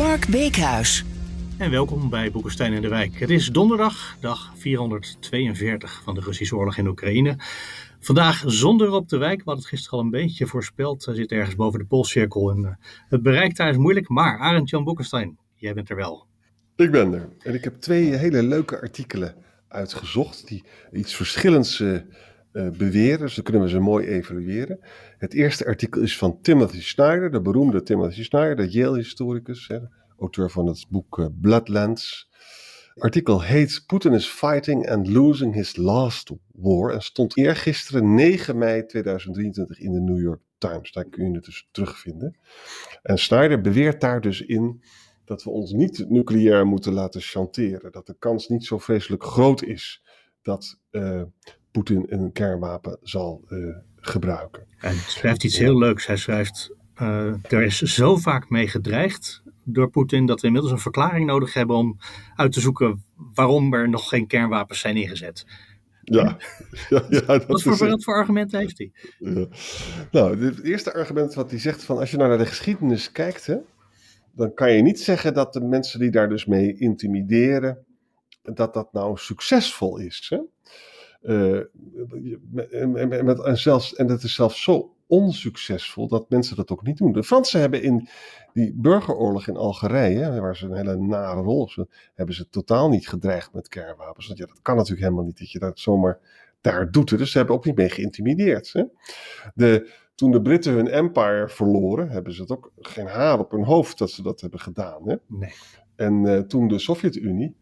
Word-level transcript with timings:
Mark 0.00 0.28
Beekhuis. 0.28 1.04
En 1.58 1.70
welkom 1.70 2.10
bij 2.10 2.30
Boekenstein 2.30 2.72
en 2.72 2.82
de 2.82 2.88
Wijk. 2.88 3.18
Het 3.18 3.30
is 3.30 3.46
donderdag, 3.46 4.16
dag 4.20 4.52
442 4.56 6.02
van 6.04 6.14
de 6.14 6.20
Russische 6.20 6.56
oorlog 6.56 6.76
in 6.76 6.86
Oekraïne. 6.86 7.36
Vandaag 7.98 8.42
zonder 8.46 8.90
op 8.90 9.08
de 9.08 9.18
wijk, 9.18 9.36
we 9.36 9.42
hadden 9.44 9.62
het 9.62 9.72
gisteren 9.72 9.98
al 9.98 10.04
een 10.04 10.10
beetje 10.10 10.46
voorspeld. 10.46 11.04
Hij 11.04 11.14
zit 11.14 11.32
ergens 11.32 11.54
boven 11.54 11.78
de 11.78 11.84
Poolcirkel 11.84 12.50
en 12.50 12.58
uh, 12.58 12.70
het 13.08 13.22
bereik 13.22 13.56
daar 13.56 13.70
is 13.70 13.76
moeilijk. 13.76 14.08
Maar 14.08 14.38
Arend-Jan 14.38 14.84
Boekenstein, 14.84 15.38
jij 15.54 15.74
bent 15.74 15.90
er 15.90 15.96
wel. 15.96 16.26
Ik 16.76 16.90
ben 16.90 17.12
er. 17.12 17.28
En 17.42 17.54
ik 17.54 17.64
heb 17.64 17.74
twee 17.74 18.14
hele 18.14 18.42
leuke 18.42 18.80
artikelen 18.80 19.34
uitgezocht 19.68 20.48
die 20.48 20.64
iets 20.92 21.14
verschillends 21.14 21.80
uh, 21.80 21.98
beweren. 22.52 23.18
Dus 23.18 23.34
dan 23.34 23.44
kunnen 23.44 23.62
we 23.62 23.68
ze 23.68 23.78
mooi 23.78 24.06
evalueren. 24.06 24.78
Het 25.18 25.34
eerste 25.34 25.66
artikel 25.66 26.00
is 26.00 26.18
van 26.18 26.40
Timothy 26.40 26.80
Snyder, 26.80 27.30
de 27.30 27.40
beroemde 27.40 27.82
Timothy 27.82 28.22
Snyder, 28.22 28.56
de 28.56 28.68
Yale-historicus, 28.68 29.70
auteur 30.18 30.50
van 30.50 30.66
het 30.66 30.86
boek 30.88 31.18
uh, 31.18 31.26
Bloodlands. 31.40 32.28
Artikel 32.94 33.42
heet 33.42 33.84
Putin 33.86 34.12
is 34.12 34.26
fighting 34.26 34.90
and 34.90 35.08
losing 35.08 35.54
his 35.54 35.76
last 35.76 36.30
war 36.52 36.92
en 36.92 37.02
stond 37.02 37.36
eergisteren 37.36 38.14
9 38.14 38.58
mei 38.58 38.86
2023 38.86 39.78
in 39.78 39.92
de 39.92 40.00
New 40.00 40.20
York 40.20 40.40
Times. 40.58 40.92
Daar 40.92 41.04
kun 41.04 41.24
je 41.24 41.34
het 41.34 41.44
dus 41.44 41.68
terugvinden. 41.70 42.38
En 43.02 43.18
Snyder 43.18 43.60
beweert 43.60 44.00
daar 44.00 44.20
dus 44.20 44.40
in 44.40 44.82
dat 45.24 45.42
we 45.42 45.50
ons 45.50 45.72
niet 45.72 46.04
nucleair 46.08 46.66
moeten 46.66 46.92
laten 46.92 47.20
chanteren. 47.20 47.92
Dat 47.92 48.06
de 48.06 48.16
kans 48.18 48.48
niet 48.48 48.64
zo 48.64 48.78
vreselijk 48.78 49.24
groot 49.24 49.62
is 49.62 50.02
dat 50.42 50.78
uh, 50.90 51.22
Poetin 51.70 52.06
een 52.08 52.32
kernwapen 52.32 52.98
zal 53.02 53.44
uh, 53.48 53.76
gebruiken. 53.96 54.66
Hij 54.76 54.94
schrijft 54.94 55.44
iets 55.44 55.58
heel 55.58 55.78
leuks. 55.78 56.06
Hij 56.06 56.16
schrijft: 56.16 56.70
uh, 57.02 57.52
Er 57.52 57.62
is 57.62 57.78
zo 57.78 58.16
vaak 58.16 58.50
mee 58.50 58.68
gedreigd 58.68 59.42
door 59.64 59.90
Poetin 59.90 60.26
dat 60.26 60.40
we 60.40 60.46
inmiddels 60.46 60.72
een 60.72 60.80
verklaring 60.80 61.26
nodig 61.26 61.54
hebben 61.54 61.76
om 61.76 61.96
uit 62.34 62.52
te 62.52 62.60
zoeken 62.60 63.04
waarom 63.34 63.74
er 63.74 63.88
nog 63.88 64.08
geen 64.08 64.26
kernwapens 64.26 64.80
zijn 64.80 64.96
ingezet. 64.96 65.46
Ja, 66.02 66.36
ja, 66.88 67.04
ja 67.08 67.20
dat 67.20 67.46
wat, 67.46 67.62
voor, 67.62 67.88
wat 67.88 68.04
voor 68.04 68.14
argumenten 68.14 68.58
heeft 68.58 68.78
hij? 68.78 68.92
Ja. 69.18 69.46
Nou, 70.10 70.44
het 70.44 70.62
eerste 70.62 70.94
argument 70.94 71.34
wat 71.34 71.50
hij 71.50 71.58
zegt 71.58 71.84
van 71.84 71.98
als 71.98 72.10
je 72.10 72.16
nou 72.16 72.28
naar 72.28 72.38
de 72.38 72.46
geschiedenis 72.46 73.12
kijkt, 73.12 73.46
hè, 73.46 73.56
dan 74.32 74.54
kan 74.54 74.72
je 74.72 74.82
niet 74.82 75.00
zeggen 75.00 75.34
dat 75.34 75.52
de 75.52 75.60
mensen 75.60 76.00
die 76.00 76.10
daar 76.10 76.28
dus 76.28 76.46
mee 76.46 76.78
intimideren, 76.78 77.84
dat 78.42 78.74
dat 78.74 78.92
nou 78.92 79.16
succesvol 79.16 79.98
is. 79.98 80.26
Hè? 80.28 80.38
Uh, 81.22 81.60
en, 82.70 83.24
met, 83.24 83.42
en, 83.42 83.58
zelfs, 83.58 83.94
en 83.94 84.06
dat 84.06 84.22
is 84.22 84.34
zelfs 84.34 84.62
zo 84.62 84.94
onsuccesvol 85.06 86.08
dat 86.08 86.30
mensen 86.30 86.56
dat 86.56 86.70
ook 86.70 86.82
niet 86.82 86.96
doen. 86.96 87.12
De 87.12 87.24
Fransen 87.24 87.60
hebben 87.60 87.82
in 87.82 88.08
die 88.52 88.74
burgeroorlog 88.74 89.48
in 89.48 89.56
Algerije, 89.56 90.40
waar 90.40 90.56
ze 90.56 90.66
een 90.66 90.76
hele 90.76 90.96
nare 90.96 91.40
rol 91.40 91.66
hebben, 91.66 91.94
hebben 92.14 92.34
ze 92.34 92.48
totaal 92.48 92.88
niet 92.88 93.08
gedreigd 93.08 93.52
met 93.52 93.68
kernwapens. 93.68 94.26
Want 94.26 94.38
ja, 94.38 94.46
dat 94.46 94.62
kan 94.62 94.76
natuurlijk 94.76 95.02
helemaal 95.02 95.24
niet 95.24 95.38
dat 95.38 95.50
je 95.50 95.58
dat 95.58 95.78
zomaar 95.78 96.18
daar 96.60 96.90
doet. 96.90 97.18
Dus 97.18 97.30
ze 97.30 97.38
hebben 97.38 97.56
ook 97.56 97.64
niet 97.64 97.76
mee 97.76 97.88
geïntimideerd. 97.88 98.72
Hè? 98.72 98.84
De, 99.54 99.90
toen 100.14 100.30
de 100.30 100.42
Britten 100.42 100.72
hun 100.72 100.88
empire 100.88 101.48
verloren, 101.48 102.08
hebben 102.08 102.34
ze 102.34 102.40
het 102.40 102.50
ook 102.50 102.72
geen 102.78 103.06
haar 103.06 103.38
op 103.38 103.50
hun 103.50 103.64
hoofd 103.64 103.98
dat 103.98 104.10
ze 104.10 104.22
dat 104.22 104.40
hebben 104.40 104.60
gedaan. 104.60 105.08
Hè? 105.08 105.16
Nee. 105.26 105.52
En 105.96 106.24
uh, 106.24 106.38
toen 106.38 106.68
de 106.68 106.78
Sovjet-Unie, 106.78 107.56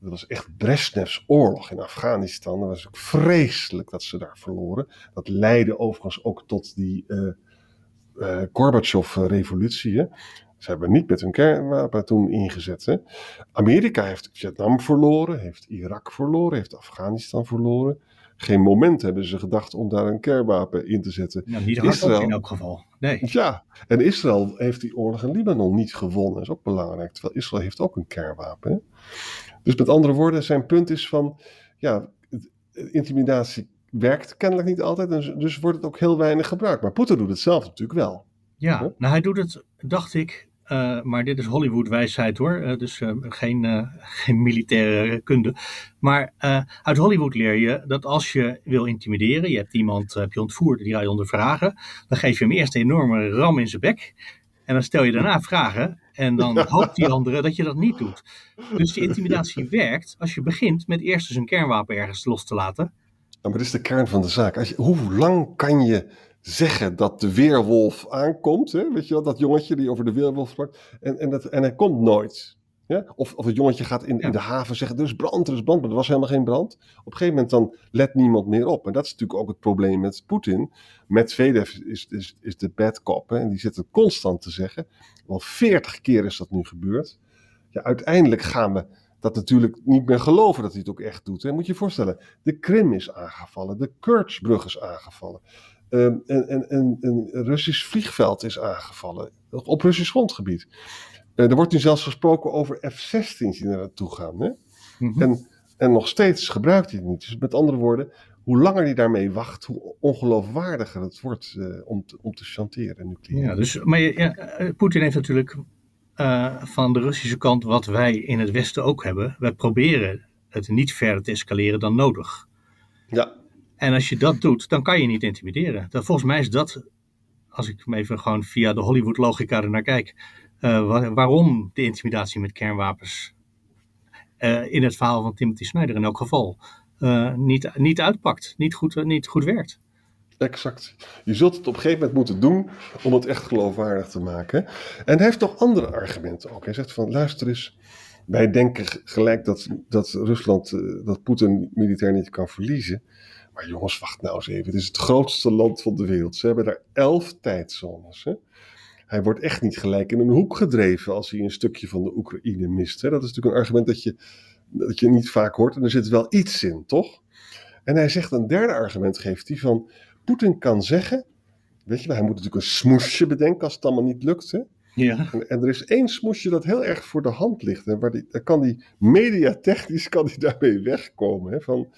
dat 0.00 0.10
was 0.10 0.26
echt 0.26 0.56
Brezhnevs 0.56 1.24
oorlog 1.26 1.70
in 1.70 1.80
Afghanistan, 1.80 2.60
dat 2.60 2.68
was 2.68 2.86
ook 2.86 2.96
vreselijk 2.96 3.90
dat 3.90 4.02
ze 4.02 4.18
daar 4.18 4.38
verloren. 4.38 4.88
Dat 5.14 5.28
leidde 5.28 5.78
overigens 5.78 6.24
ook 6.24 6.44
tot 6.46 6.74
die 6.74 7.04
uh, 7.06 7.32
uh, 8.16 8.42
Gorbachev-revolutie. 8.52 10.08
Ze 10.58 10.70
hebben 10.70 10.90
niet 10.90 11.08
met 11.08 11.20
hun 11.20 11.30
kernwapen 11.30 12.04
toen 12.04 12.30
ingezet. 12.30 12.84
Hè? 12.84 12.96
Amerika 13.52 14.04
heeft 14.04 14.30
Vietnam 14.32 14.80
verloren, 14.80 15.40
heeft 15.40 15.64
Irak 15.64 16.12
verloren, 16.12 16.58
heeft 16.58 16.76
Afghanistan 16.76 17.46
verloren 17.46 18.00
geen 18.42 18.60
moment 18.60 19.02
hebben 19.02 19.24
ze 19.24 19.38
gedacht 19.38 19.74
om 19.74 19.88
daar 19.88 20.06
een 20.06 20.20
kernwapen 20.20 20.86
in 20.86 21.02
te 21.02 21.10
zetten. 21.10 21.42
Nou, 21.46 21.64
niet 21.64 21.82
Israël 21.82 22.22
in 22.22 22.30
elk 22.30 22.46
geval. 22.46 22.84
Nee. 22.98 23.18
Ja, 23.22 23.64
en 23.86 24.00
Israël 24.00 24.54
heeft 24.56 24.80
die 24.80 24.96
oorlog 24.96 25.22
in 25.22 25.30
Libanon 25.30 25.74
niet 25.74 25.94
gewonnen. 25.94 26.34
Dat 26.34 26.42
is 26.42 26.50
ook 26.50 26.62
belangrijk. 26.62 27.12
Terwijl 27.12 27.34
Israël 27.34 27.62
heeft 27.62 27.80
ook 27.80 27.96
een 27.96 28.06
kernwapen. 28.06 28.70
Hè? 28.72 28.78
Dus 29.62 29.74
met 29.74 29.88
andere 29.88 30.12
woorden, 30.12 30.42
zijn 30.42 30.66
punt 30.66 30.90
is 30.90 31.08
van, 31.08 31.40
ja, 31.78 32.08
intimidatie 32.72 33.68
werkt 33.90 34.36
kennelijk 34.36 34.68
niet 34.68 34.82
altijd. 34.82 35.10
En 35.10 35.38
dus 35.38 35.58
wordt 35.58 35.76
het 35.76 35.86
ook 35.86 35.98
heel 35.98 36.18
weinig 36.18 36.48
gebruikt. 36.48 36.82
Maar 36.82 36.92
Poetin 36.92 37.18
doet 37.18 37.28
het 37.28 37.38
zelf 37.38 37.64
natuurlijk 37.64 37.98
wel. 37.98 38.24
Ja, 38.56 38.80
nou 38.80 39.12
hij 39.12 39.20
doet 39.20 39.36
het, 39.36 39.64
dacht 39.78 40.14
ik, 40.14 40.48
uh, 40.66 41.02
maar 41.02 41.24
dit 41.24 41.38
is 41.38 41.44
Hollywood-wijsheid 41.44 42.38
hoor, 42.38 42.60
uh, 42.60 42.76
dus 42.76 43.00
uh, 43.00 43.12
geen, 43.20 43.88
geen 44.24 44.42
militaire 44.42 45.20
kunde. 45.20 45.54
Maar 45.98 46.32
uit 46.82 46.96
Hollywood 46.96 47.34
leer 47.34 47.54
je 47.54 47.82
dat 47.86 48.04
als 48.04 48.32
je 48.32 48.60
wil 48.64 48.84
intimideren, 48.84 49.50
je 49.50 49.56
hebt 49.56 49.74
iemand 49.74 50.14
heb 50.14 50.32
je 50.32 50.40
ontvoerd, 50.40 50.78
die 50.78 50.92
ga 50.92 51.00
je 51.00 51.10
ondervragen, 51.10 51.74
dan 52.08 52.18
geef 52.18 52.38
je 52.38 52.44
hem 52.44 52.52
eerst 52.52 52.74
een 52.74 52.80
enorme 52.80 53.28
ram 53.28 53.58
in 53.58 53.66
zijn 53.66 53.80
bek. 53.80 54.14
En 54.64 54.74
dan 54.74 54.82
stel 54.82 55.02
je 55.02 55.12
daarna 55.12 55.40
vragen 55.40 55.99
en 56.12 56.36
dan 56.36 56.58
hoopt 56.58 56.96
die 56.96 57.08
andere 57.08 57.42
dat 57.42 57.56
je 57.56 57.62
dat 57.62 57.76
niet 57.76 57.98
doet. 57.98 58.22
Dus 58.76 58.92
die 58.92 59.02
intimidatie 59.02 59.68
werkt 59.68 60.14
als 60.18 60.34
je 60.34 60.42
begint 60.42 60.86
met 60.86 61.00
eerst 61.00 61.28
eens 61.28 61.38
een 61.38 61.46
kernwapen 61.46 61.96
ergens 61.96 62.24
los 62.24 62.44
te 62.44 62.54
laten. 62.54 62.92
Ja, 63.30 63.48
maar 63.48 63.58
dit 63.58 63.66
is 63.66 63.70
de 63.70 63.80
kern 63.80 64.06
van 64.06 64.20
de 64.20 64.28
zaak. 64.28 64.56
Als 64.56 64.68
je, 64.68 64.74
hoe 64.76 65.12
lang 65.12 65.56
kan 65.56 65.80
je 65.80 66.06
zeggen 66.40 66.96
dat 66.96 67.20
de 67.20 67.34
weerwolf 67.34 68.08
aankomt. 68.08 68.72
Hè? 68.72 68.92
Weet 68.92 69.08
je 69.08 69.14
wel, 69.14 69.22
dat 69.22 69.38
jongetje 69.38 69.76
die 69.76 69.90
over 69.90 70.04
de 70.04 70.12
weerwolf 70.12 70.50
sprak. 70.50 70.74
En, 71.00 71.18
en, 71.18 71.30
dat, 71.30 71.44
en 71.44 71.62
hij 71.62 71.74
komt 71.74 72.00
nooit. 72.00 72.56
Ja? 72.90 73.04
Of, 73.16 73.34
of 73.34 73.44
het 73.44 73.56
jongetje 73.56 73.84
gaat 73.84 74.04
in, 74.04 74.20
in 74.20 74.30
de 74.30 74.38
haven 74.38 74.76
zeggen: 74.76 74.98
er 74.98 75.04
is 75.04 75.14
brand, 75.14 75.48
er 75.48 75.54
is 75.54 75.62
brand. 75.62 75.80
Maar 75.80 75.90
er 75.90 75.96
was 75.96 76.06
helemaal 76.06 76.28
geen 76.28 76.44
brand. 76.44 76.74
Op 76.74 77.06
een 77.06 77.12
gegeven 77.12 77.34
moment 77.34 77.50
dan 77.50 77.76
let 77.90 78.14
niemand 78.14 78.46
meer 78.46 78.66
op. 78.66 78.86
En 78.86 78.92
dat 78.92 79.04
is 79.04 79.10
natuurlijk 79.10 79.40
ook 79.40 79.48
het 79.48 79.58
probleem 79.58 80.00
met 80.00 80.22
Poetin. 80.26 80.72
Medvedev 81.06 81.74
is, 81.74 82.06
is, 82.06 82.36
is 82.40 82.56
de 82.56 82.68
bad 82.68 83.02
cop. 83.02 83.28
Hè? 83.28 83.38
En 83.38 83.48
die 83.48 83.58
zit 83.58 83.76
er 83.76 83.84
constant 83.90 84.42
te 84.42 84.50
zeggen. 84.50 84.86
Wel 85.26 85.40
veertig 85.40 86.00
keer 86.00 86.24
is 86.24 86.36
dat 86.36 86.50
nu 86.50 86.64
gebeurd. 86.64 87.18
Ja, 87.68 87.82
uiteindelijk 87.82 88.42
gaan 88.42 88.74
we 88.74 88.86
dat 89.20 89.34
natuurlijk 89.34 89.80
niet 89.84 90.06
meer 90.06 90.20
geloven 90.20 90.62
dat 90.62 90.70
hij 90.70 90.80
het 90.80 90.90
ook 90.90 91.00
echt 91.00 91.24
doet. 91.24 91.42
Hè? 91.42 91.52
Moet 91.52 91.66
je 91.66 91.72
je 91.72 91.78
voorstellen: 91.78 92.18
de 92.42 92.58
Krim 92.58 92.92
is 92.92 93.12
aangevallen, 93.12 93.78
de 93.78 93.92
Kerchbrug 94.00 94.64
is 94.64 94.80
aangevallen. 94.80 95.40
Um, 95.90 96.22
en, 96.26 96.48
en, 96.48 96.68
en, 96.68 96.98
een 97.00 97.44
Russisch 97.44 97.86
vliegveld 97.86 98.42
is 98.42 98.60
aangevallen 98.60 99.30
op 99.50 99.82
Russisch 99.82 100.10
grondgebied. 100.10 100.66
Uh, 101.40 101.50
er 101.50 101.56
wordt 101.56 101.72
nu 101.72 101.78
zelfs 101.78 102.02
gesproken 102.02 102.52
over 102.52 102.76
F-16's 102.90 103.58
die 103.58 103.64
naar 103.64 103.78
naartoe 103.78 104.14
gaan. 104.14 104.40
Hè? 104.40 104.48
Mm 104.98 105.12
-hmm. 105.12 105.22
en, 105.22 105.46
en 105.76 105.92
nog 105.92 106.08
steeds 106.08 106.48
gebruikt 106.48 106.90
hij 106.90 107.00
het 107.00 107.08
niet. 107.08 107.20
Dus 107.20 107.36
met 107.36 107.54
andere 107.54 107.78
woorden, 107.78 108.12
hoe 108.44 108.58
langer 108.58 108.82
hij 108.82 108.94
daarmee 108.94 109.30
wacht, 109.30 109.64
hoe 109.64 109.94
ongeloofwaardiger 110.00 111.02
het 111.02 111.20
wordt 111.20 111.54
uh, 111.58 111.66
om, 111.84 112.04
te, 112.06 112.18
om 112.20 112.34
te 112.34 112.44
chanteren 112.44 113.08
nucleair. 113.08 113.44
Ja, 113.44 113.54
dus, 113.54 113.82
maar 113.82 114.00
ja, 114.00 114.34
Poetin 114.76 115.02
heeft 115.02 115.14
natuurlijk 115.14 115.56
uh, 116.16 116.62
van 116.64 116.92
de 116.92 117.00
Russische 117.00 117.36
kant 117.36 117.64
wat 117.64 117.86
wij 117.86 118.16
in 118.16 118.38
het 118.38 118.50
Westen 118.50 118.84
ook 118.84 119.04
hebben. 119.04 119.36
Wij 119.38 119.52
proberen 119.52 120.26
het 120.48 120.68
niet 120.68 120.92
verder 120.92 121.22
te 121.22 121.30
escaleren 121.30 121.80
dan 121.80 121.94
nodig. 121.94 122.48
Ja. 123.06 123.36
En 123.76 123.92
als 123.92 124.08
je 124.08 124.16
dat 124.16 124.40
doet, 124.40 124.68
dan 124.68 124.82
kan 124.82 125.00
je 125.00 125.06
niet 125.06 125.22
intimideren. 125.22 125.86
Dan, 125.90 126.04
volgens 126.04 126.26
mij 126.26 126.38
is 126.38 126.50
dat, 126.50 126.84
als 127.48 127.68
ik 127.68 127.84
even 127.86 128.18
gewoon 128.18 128.42
via 128.42 128.72
de 128.72 128.80
Hollywood-logica 128.80 129.62
er 129.62 129.70
naar 129.70 129.82
kijk, 129.82 130.14
waar, 130.60 131.14
waarom 131.14 131.70
de 131.74 131.82
intimidatie 131.82 132.40
met 132.40 132.52
kernwapens 132.52 133.34
uh, 134.38 134.72
in 134.72 134.82
het 134.82 134.96
verhaal 134.96 135.22
van 135.22 135.34
Timothy 135.34 135.64
Snyder 135.64 135.96
in 135.96 136.04
elk 136.04 136.18
geval 136.18 136.58
uh, 136.98 137.34
niet, 137.34 137.70
niet 137.74 138.00
uitpakt, 138.00 138.54
niet 138.56 138.74
goed, 138.74 139.04
niet 139.04 139.26
goed 139.26 139.44
werkt. 139.44 139.80
Exact. 140.38 140.94
Je 141.24 141.34
zult 141.34 141.56
het 141.56 141.66
op 141.66 141.74
een 141.74 141.80
gegeven 141.80 141.98
moment 141.98 142.16
moeten 142.16 142.40
doen 142.40 142.70
om 143.02 143.12
het 143.12 143.26
echt 143.26 143.42
geloofwaardig 143.42 144.08
te 144.08 144.20
maken. 144.20 144.66
En 145.04 145.16
hij 145.16 145.24
heeft 145.24 145.40
nog 145.40 145.58
andere 145.58 145.86
argumenten 145.86 146.50
ook. 146.50 146.64
Hij 146.64 146.74
zegt 146.74 146.92
van, 146.92 147.10
luister 147.10 147.48
eens, 147.48 147.78
wij 148.26 148.50
denken 148.50 148.84
gelijk 149.04 149.44
dat, 149.44 149.68
dat 149.88 150.10
Rusland, 150.10 150.70
dat 151.04 151.22
Poetin 151.22 151.70
militair 151.74 152.12
niet 152.12 152.30
kan 152.30 152.48
verliezen. 152.48 153.02
Maar 153.54 153.68
jongens, 153.68 153.98
wacht 153.98 154.22
nou 154.22 154.34
eens 154.34 154.48
even. 154.48 154.64
Het 154.64 154.74
is 154.74 154.86
het 154.86 154.96
grootste 154.96 155.52
land 155.52 155.82
van 155.82 155.96
de 155.96 156.06
wereld. 156.06 156.36
Ze 156.36 156.46
hebben 156.46 156.64
daar 156.64 156.80
elf 156.92 157.34
tijdzones. 157.40 158.24
Hè? 158.24 158.34
Hij 159.10 159.22
wordt 159.22 159.40
echt 159.40 159.62
niet 159.62 159.78
gelijk 159.78 160.12
in 160.12 160.20
een 160.20 160.28
hoek 160.28 160.56
gedreven 160.56 161.14
als 161.14 161.30
hij 161.30 161.40
een 161.40 161.50
stukje 161.50 161.88
van 161.88 162.04
de 162.04 162.16
Oekraïne 162.16 162.68
mist. 162.68 163.02
Hè? 163.02 163.10
Dat 163.10 163.22
is 163.22 163.28
natuurlijk 163.28 163.54
een 163.54 163.60
argument 163.60 163.86
dat 163.86 164.02
je, 164.02 164.16
dat 164.68 165.00
je 165.00 165.08
niet 165.08 165.30
vaak 165.30 165.54
hoort 165.54 165.76
en 165.76 165.82
er 165.82 165.90
zit 165.90 166.08
wel 166.08 166.26
iets 166.28 166.64
in, 166.64 166.84
toch? 166.86 167.22
En 167.84 167.96
hij 167.96 168.08
zegt 168.08 168.32
een 168.32 168.46
derde 168.46 168.72
argument, 168.72 169.18
geeft 169.18 169.48
hij 169.48 169.56
van, 169.56 169.90
Poetin 170.24 170.58
kan 170.58 170.82
zeggen, 170.82 171.24
weet 171.84 172.02
je, 172.02 172.12
hij 172.12 172.20
moet 172.20 172.28
natuurlijk 172.28 172.54
een 172.54 172.62
smoesje 172.62 173.26
bedenken 173.26 173.62
als 173.62 173.74
het 173.74 173.84
allemaal 173.84 174.04
niet 174.04 174.22
lukt, 174.22 174.50
hè? 174.50 174.60
Ja. 174.94 175.32
En, 175.32 175.48
en 175.48 175.62
er 175.62 175.68
is 175.68 175.84
één 175.84 176.08
smoesje 176.08 176.50
dat 176.50 176.64
heel 176.64 176.84
erg 176.84 177.04
voor 177.04 177.22
de 177.22 177.28
hand 177.28 177.62
ligt. 177.62 177.86
En 177.86 177.98
waar 177.98 178.10
die, 178.10 178.26
daar 178.30 178.42
kan 178.42 178.60
die 178.60 178.84
mediatechnisch 178.98 180.08
kan 180.08 180.26
die 180.26 180.38
daarmee 180.48 180.80
wegkomen. 180.80 181.52
Hè? 181.52 181.60
Van, 181.60 181.88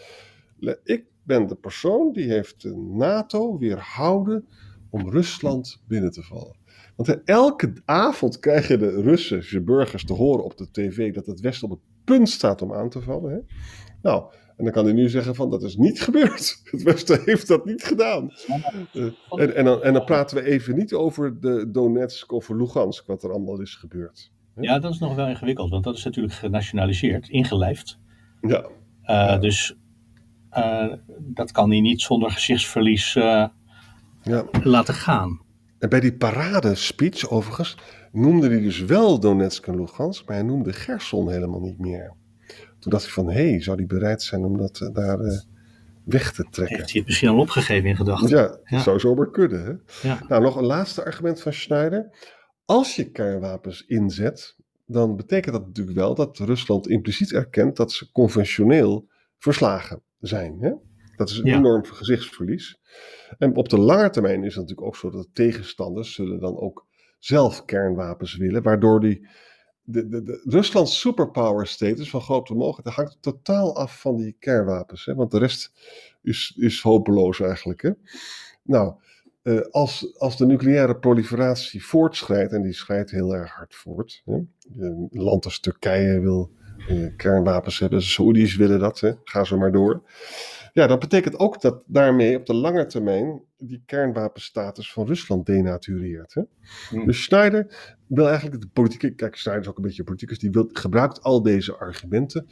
ik 0.84 1.04
ben 1.22 1.46
de 1.46 1.54
persoon 1.56 2.12
die 2.12 2.28
heeft 2.28 2.62
de 2.62 2.76
NATO 2.76 3.58
weerhouden 3.58 4.46
om 4.90 5.10
Rusland 5.10 5.82
binnen 5.86 6.10
te 6.10 6.22
vallen. 6.22 6.60
Want 6.96 7.24
elke 7.24 7.72
avond 7.84 8.38
krijgen 8.38 8.78
de 8.78 9.02
Russische 9.02 9.60
burgers 9.60 10.04
te 10.04 10.12
horen 10.12 10.44
op 10.44 10.56
de 10.56 10.70
tv 10.70 11.14
dat 11.14 11.26
het 11.26 11.40
Westen 11.40 11.70
op 11.70 11.78
het 11.78 12.04
punt 12.04 12.28
staat 12.28 12.62
om 12.62 12.72
aan 12.72 12.88
te 12.90 13.00
vallen. 13.00 13.32
Hè? 13.32 13.38
Nou, 14.02 14.24
en 14.56 14.64
dan 14.64 14.72
kan 14.72 14.84
hij 14.84 14.94
nu 14.94 15.08
zeggen 15.08 15.34
van 15.34 15.50
dat 15.50 15.62
is 15.62 15.76
niet 15.76 16.02
gebeurd. 16.02 16.60
Het 16.70 16.82
Westen 16.82 17.20
heeft 17.24 17.48
dat 17.48 17.64
niet 17.64 17.84
gedaan. 17.84 18.30
Eh, 18.92 19.04
en, 19.30 19.56
en, 19.56 19.64
dan, 19.64 19.82
en 19.82 19.92
dan 19.92 20.04
praten 20.04 20.36
we 20.36 20.44
even 20.44 20.76
niet 20.76 20.92
over 20.92 21.40
de 21.40 21.70
Donetsk 21.70 22.32
of 22.32 22.48
Lugansk, 22.48 23.06
wat 23.06 23.22
er 23.22 23.30
allemaal 23.30 23.60
is 23.60 23.74
gebeurd. 23.74 24.32
ja, 24.60 24.78
dat 24.78 24.92
is 24.92 24.98
nog 24.98 25.14
wel 25.14 25.28
ingewikkeld, 25.28 25.70
want 25.70 25.84
dat 25.84 25.96
is 25.96 26.04
natuurlijk 26.04 26.34
genationaliseerd, 26.34 27.28
ingelijfd. 27.28 27.98
Ja, 28.40 28.68
Uh, 29.06 29.40
Dus 29.40 29.76
uh, 30.52 30.92
dat 31.18 31.52
kan 31.52 31.70
hij 31.70 31.80
niet 31.80 32.00
zonder 32.00 32.30
gezichtsverlies 32.30 33.12
ja. 33.12 33.52
laten 34.62 34.94
gaan. 34.94 35.40
En 35.82 35.88
bij 35.88 36.00
die 36.00 36.16
paradespeech 36.16 37.30
overigens 37.30 37.76
noemde 38.12 38.48
hij 38.48 38.60
dus 38.60 38.80
wel 38.80 39.20
Donetsk 39.20 39.66
en 39.66 39.76
Lugansk, 39.76 40.26
maar 40.26 40.36
hij 40.36 40.44
noemde 40.44 40.72
Gerson 40.72 41.30
helemaal 41.30 41.60
niet 41.60 41.78
meer. 41.78 42.14
Toen 42.78 42.90
dacht 42.90 43.02
hij 43.02 43.12
van, 43.12 43.30
hé, 43.30 43.50
hey, 43.50 43.62
zou 43.62 43.76
hij 43.76 43.86
bereid 43.86 44.22
zijn 44.22 44.44
om 44.44 44.56
dat 44.56 44.90
daar 44.92 45.20
uh, 45.20 45.40
weg 46.04 46.32
te 46.32 46.46
trekken? 46.50 46.76
Heeft 46.76 46.90
hij 46.90 46.98
het 47.00 47.06
misschien 47.06 47.28
al 47.28 47.38
opgegeven 47.38 47.88
in 47.88 47.96
gedachten? 47.96 48.28
Ja, 48.28 48.58
ja. 48.64 48.78
zou 48.78 48.98
zomaar 48.98 49.30
kunnen. 49.30 49.64
Hè? 49.64 49.72
Ja. 50.08 50.18
Nou, 50.28 50.42
nog 50.42 50.56
een 50.56 50.64
laatste 50.64 51.04
argument 51.04 51.40
van 51.40 51.52
Schneider. 51.52 52.10
Als 52.64 52.96
je 52.96 53.10
kernwapens 53.10 53.84
inzet, 53.86 54.56
dan 54.86 55.16
betekent 55.16 55.54
dat 55.54 55.66
natuurlijk 55.66 55.96
wel 55.96 56.14
dat 56.14 56.38
Rusland 56.38 56.88
impliciet 56.88 57.32
erkent 57.32 57.76
dat 57.76 57.92
ze 57.92 58.12
conventioneel 58.12 59.08
verslagen 59.38 60.02
zijn. 60.20 60.56
Hè? 60.60 60.72
Dat 61.22 61.30
is 61.30 61.38
een 61.38 61.50
ja. 61.50 61.56
enorm 61.56 61.84
gezichtsverlies. 61.84 62.78
En 63.38 63.56
op 63.56 63.68
de 63.68 63.78
lange 63.78 64.10
termijn 64.10 64.44
is 64.44 64.54
het 64.54 64.62
natuurlijk 64.62 64.86
ook 64.86 64.96
zo 64.96 65.10
dat 65.10 65.28
tegenstanders 65.32 66.14
zullen 66.14 66.40
dan 66.40 66.58
ook 66.58 66.86
zelf 67.18 67.64
kernwapens 67.64 68.36
willen, 68.36 68.62
waardoor 68.62 69.00
die 69.00 69.26
de, 69.82 70.08
de, 70.08 70.22
de 70.22 70.42
Ruslands 70.44 71.00
superpower 71.00 71.66
status 71.66 72.10
van 72.10 72.20
grote 72.20 72.54
mogelijkheid 72.54 72.96
hangt 72.96 73.22
totaal 73.22 73.76
af 73.76 74.00
van 74.00 74.16
die 74.16 74.36
kernwapens. 74.38 75.04
Hè? 75.04 75.14
Want 75.14 75.30
de 75.30 75.38
rest 75.38 75.72
is, 76.22 76.54
is 76.56 76.80
hopeloos 76.80 77.40
eigenlijk. 77.40 77.82
Hè? 77.82 77.90
Nou, 78.62 78.94
uh, 79.42 79.60
als, 79.70 80.18
als 80.18 80.36
de 80.36 80.46
nucleaire 80.46 80.96
proliferatie 80.96 81.84
voortschrijdt, 81.84 82.52
en 82.52 82.62
die 82.62 82.72
schrijdt 82.72 83.10
heel 83.10 83.34
erg 83.34 83.52
hard 83.52 83.74
voort. 83.74 84.22
Hè? 84.24 84.34
Een 84.78 85.08
land 85.10 85.44
als 85.44 85.60
Turkije 85.60 86.20
wil 86.20 86.50
uh, 86.88 87.16
kernwapens 87.16 87.78
hebben, 87.78 87.98
de 87.98 88.04
Saoedi's 88.04 88.56
willen 88.56 88.78
dat, 88.78 89.00
hè? 89.00 89.12
ga 89.24 89.44
zo 89.44 89.58
maar 89.58 89.72
door. 89.72 90.02
Ja, 90.72 90.86
dat 90.86 90.98
betekent 90.98 91.38
ook 91.38 91.60
dat 91.60 91.82
daarmee 91.86 92.36
op 92.36 92.46
de 92.46 92.54
lange 92.54 92.86
termijn 92.86 93.42
die 93.58 93.82
kernwapenstatus 93.86 94.92
van 94.92 95.06
Rusland 95.06 95.46
denatureert. 95.46 96.34
Hè? 96.34 96.42
Hmm. 96.88 97.06
Dus 97.06 97.22
Schneider 97.22 97.94
wil 98.06 98.28
eigenlijk 98.28 98.60
de 98.60 98.68
politieke, 98.72 99.14
kijk, 99.14 99.36
Schneider 99.36 99.64
is 99.64 99.70
ook 99.70 99.76
een 99.76 99.84
beetje 99.84 100.04
politicus, 100.04 100.38
die 100.38 100.50
wil, 100.50 100.68
gebruikt 100.72 101.22
al 101.22 101.42
deze 101.42 101.76
argumenten 101.76 102.46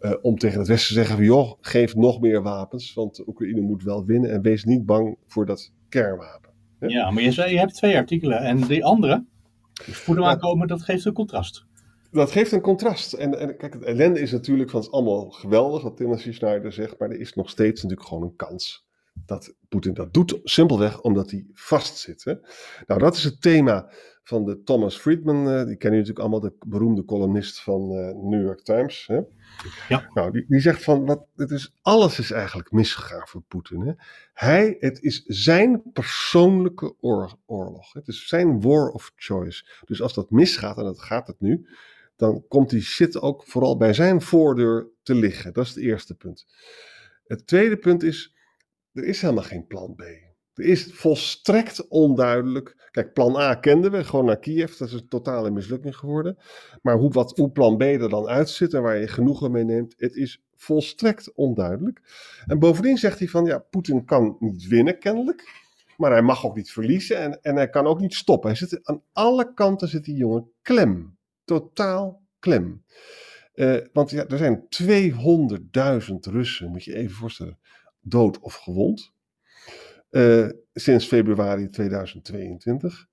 uh, 0.00 0.12
om 0.22 0.38
tegen 0.38 0.58
het 0.58 0.68
Westen 0.68 0.88
te 0.88 0.94
zeggen 0.94 1.16
van 1.16 1.24
joh, 1.24 1.52
geef 1.60 1.94
nog 1.94 2.20
meer 2.20 2.42
wapens, 2.42 2.94
want 2.94 3.28
Oekraïne 3.28 3.60
moet 3.60 3.82
wel 3.82 4.04
winnen 4.04 4.30
en 4.30 4.42
wees 4.42 4.64
niet 4.64 4.86
bang 4.86 5.16
voor 5.26 5.46
dat 5.46 5.72
kernwapen. 5.88 6.50
Hè? 6.78 6.86
Ja, 6.86 7.10
maar 7.10 7.22
je 7.22 7.32
zei, 7.32 7.52
je 7.52 7.58
hebt 7.58 7.74
twee 7.74 7.96
artikelen 7.96 8.38
en 8.38 8.60
die 8.60 8.84
andere, 8.84 9.24
spoedig 9.72 10.24
aankomen, 10.24 10.68
dat 10.68 10.82
geeft 10.82 11.04
een 11.04 11.12
contrast. 11.12 11.66
Dat 12.12 12.30
geeft 12.30 12.52
een 12.52 12.60
contrast. 12.60 13.12
En, 13.12 13.38
en 13.38 13.56
kijk, 13.56 13.72
het 13.72 13.82
ellende 13.82 14.20
is 14.20 14.32
natuurlijk 14.32 14.70
van 14.70 14.80
het 14.80 14.88
is 14.88 14.94
allemaal 14.94 15.30
geweldig 15.30 15.82
wat 15.82 15.96
Timothy 15.96 16.32
Snyder 16.32 16.72
zegt, 16.72 16.98
maar 16.98 17.10
er 17.10 17.20
is 17.20 17.34
nog 17.34 17.50
steeds 17.50 17.82
natuurlijk 17.82 18.08
gewoon 18.08 18.22
een 18.22 18.36
kans 18.36 18.90
dat 19.14 19.54
Poetin 19.68 19.94
dat 19.94 20.14
doet, 20.14 20.40
simpelweg 20.42 21.00
omdat 21.00 21.30
hij 21.30 21.46
vastzit. 21.52 22.24
Hè? 22.24 22.34
Nou, 22.86 23.00
dat 23.00 23.16
is 23.16 23.24
het 23.24 23.42
thema 23.42 23.90
van 24.22 24.44
de 24.44 24.62
Thomas 24.62 24.98
Friedman, 24.98 25.36
uh, 25.36 25.44
die 25.44 25.52
kennen 25.54 25.66
jullie 25.66 25.98
natuurlijk 25.98 26.18
allemaal, 26.18 26.40
de 26.40 26.54
beroemde 26.66 27.04
columnist 27.04 27.60
van 27.62 27.92
uh, 27.92 28.14
New 28.14 28.42
York 28.42 28.62
Times. 28.62 29.06
Hè? 29.06 29.20
Ja. 29.88 30.08
Nou, 30.14 30.30
die, 30.32 30.44
die 30.48 30.60
zegt 30.60 30.84
van, 30.84 31.06
wat, 31.06 31.26
het 31.36 31.50
is, 31.50 31.74
alles 31.82 32.18
is 32.18 32.30
eigenlijk 32.30 32.72
misgegaan 32.72 33.26
voor 33.28 33.42
Poetin. 33.42 33.80
Hè? 33.80 33.92
Hij, 34.32 34.76
het 34.78 35.02
is 35.02 35.22
zijn 35.26 35.82
persoonlijke 35.92 36.94
oor, 37.00 37.38
oorlog. 37.46 37.92
Het 37.92 38.08
is 38.08 38.28
zijn 38.28 38.60
war 38.60 38.88
of 38.88 39.12
choice. 39.16 39.66
Dus 39.84 40.02
als 40.02 40.14
dat 40.14 40.30
misgaat, 40.30 40.76
en 40.76 40.84
dat 40.84 41.02
gaat 41.02 41.26
het 41.26 41.40
nu, 41.40 41.66
dan 42.22 42.44
komt 42.48 42.70
die 42.70 42.82
shit 42.82 43.20
ook 43.20 43.44
vooral 43.44 43.76
bij 43.76 43.92
zijn 43.92 44.20
voordeur 44.20 44.88
te 45.02 45.14
liggen. 45.14 45.52
Dat 45.52 45.64
is 45.64 45.74
het 45.74 45.84
eerste 45.84 46.14
punt. 46.14 46.46
Het 47.26 47.46
tweede 47.46 47.76
punt 47.76 48.02
is, 48.02 48.36
er 48.92 49.04
is 49.04 49.20
helemaal 49.20 49.42
geen 49.44 49.66
plan 49.66 49.94
B. 49.94 50.00
Er 50.54 50.64
is 50.64 50.84
volstrekt 50.92 51.88
onduidelijk. 51.88 52.88
Kijk, 52.90 53.12
plan 53.12 53.36
A 53.36 53.54
kenden 53.54 53.90
we, 53.90 54.04
gewoon 54.04 54.24
naar 54.24 54.38
Kiev. 54.38 54.76
Dat 54.76 54.88
is 54.88 54.94
een 54.94 55.08
totale 55.08 55.50
mislukking 55.50 55.96
geworden. 55.96 56.36
Maar 56.82 56.96
hoe, 56.96 57.10
wat, 57.10 57.36
hoe 57.36 57.50
plan 57.50 57.76
B 57.76 57.82
er 57.82 58.08
dan 58.08 58.28
uitziet 58.28 58.74
en 58.74 58.82
waar 58.82 58.98
je 58.98 59.08
genoegen 59.08 59.50
mee 59.50 59.64
neemt, 59.64 59.94
het 59.96 60.16
is 60.16 60.44
volstrekt 60.56 61.32
onduidelijk. 61.34 62.00
En 62.46 62.58
bovendien 62.58 62.98
zegt 62.98 63.18
hij 63.18 63.28
van, 63.28 63.44
ja, 63.44 63.58
Poetin 63.58 64.04
kan 64.04 64.36
niet 64.38 64.66
winnen 64.66 64.98
kennelijk. 64.98 65.60
Maar 65.96 66.10
hij 66.10 66.22
mag 66.22 66.46
ook 66.46 66.56
niet 66.56 66.70
verliezen 66.70 67.18
en, 67.18 67.42
en 67.42 67.56
hij 67.56 67.68
kan 67.68 67.86
ook 67.86 68.00
niet 68.00 68.14
stoppen. 68.14 68.50
Hij 68.50 68.58
zit, 68.58 68.80
aan 68.82 69.02
alle 69.12 69.54
kanten 69.54 69.88
zit 69.88 70.04
die 70.04 70.16
jongen 70.16 70.50
klem. 70.62 71.20
Totaal 71.44 72.22
klem. 72.38 72.84
Uh, 73.54 73.80
want 73.92 74.10
ja, 74.10 74.26
er 74.26 74.38
zijn 74.38 74.66
200.000 74.82 76.14
Russen, 76.20 76.70
moet 76.70 76.84
je 76.84 76.94
even 76.94 77.14
voorstellen, 77.14 77.58
dood 78.00 78.38
of 78.38 78.54
gewond. 78.54 79.12
Uh, 80.10 80.48
sinds 80.74 81.06
februari 81.06 81.68
2022. 81.68 83.06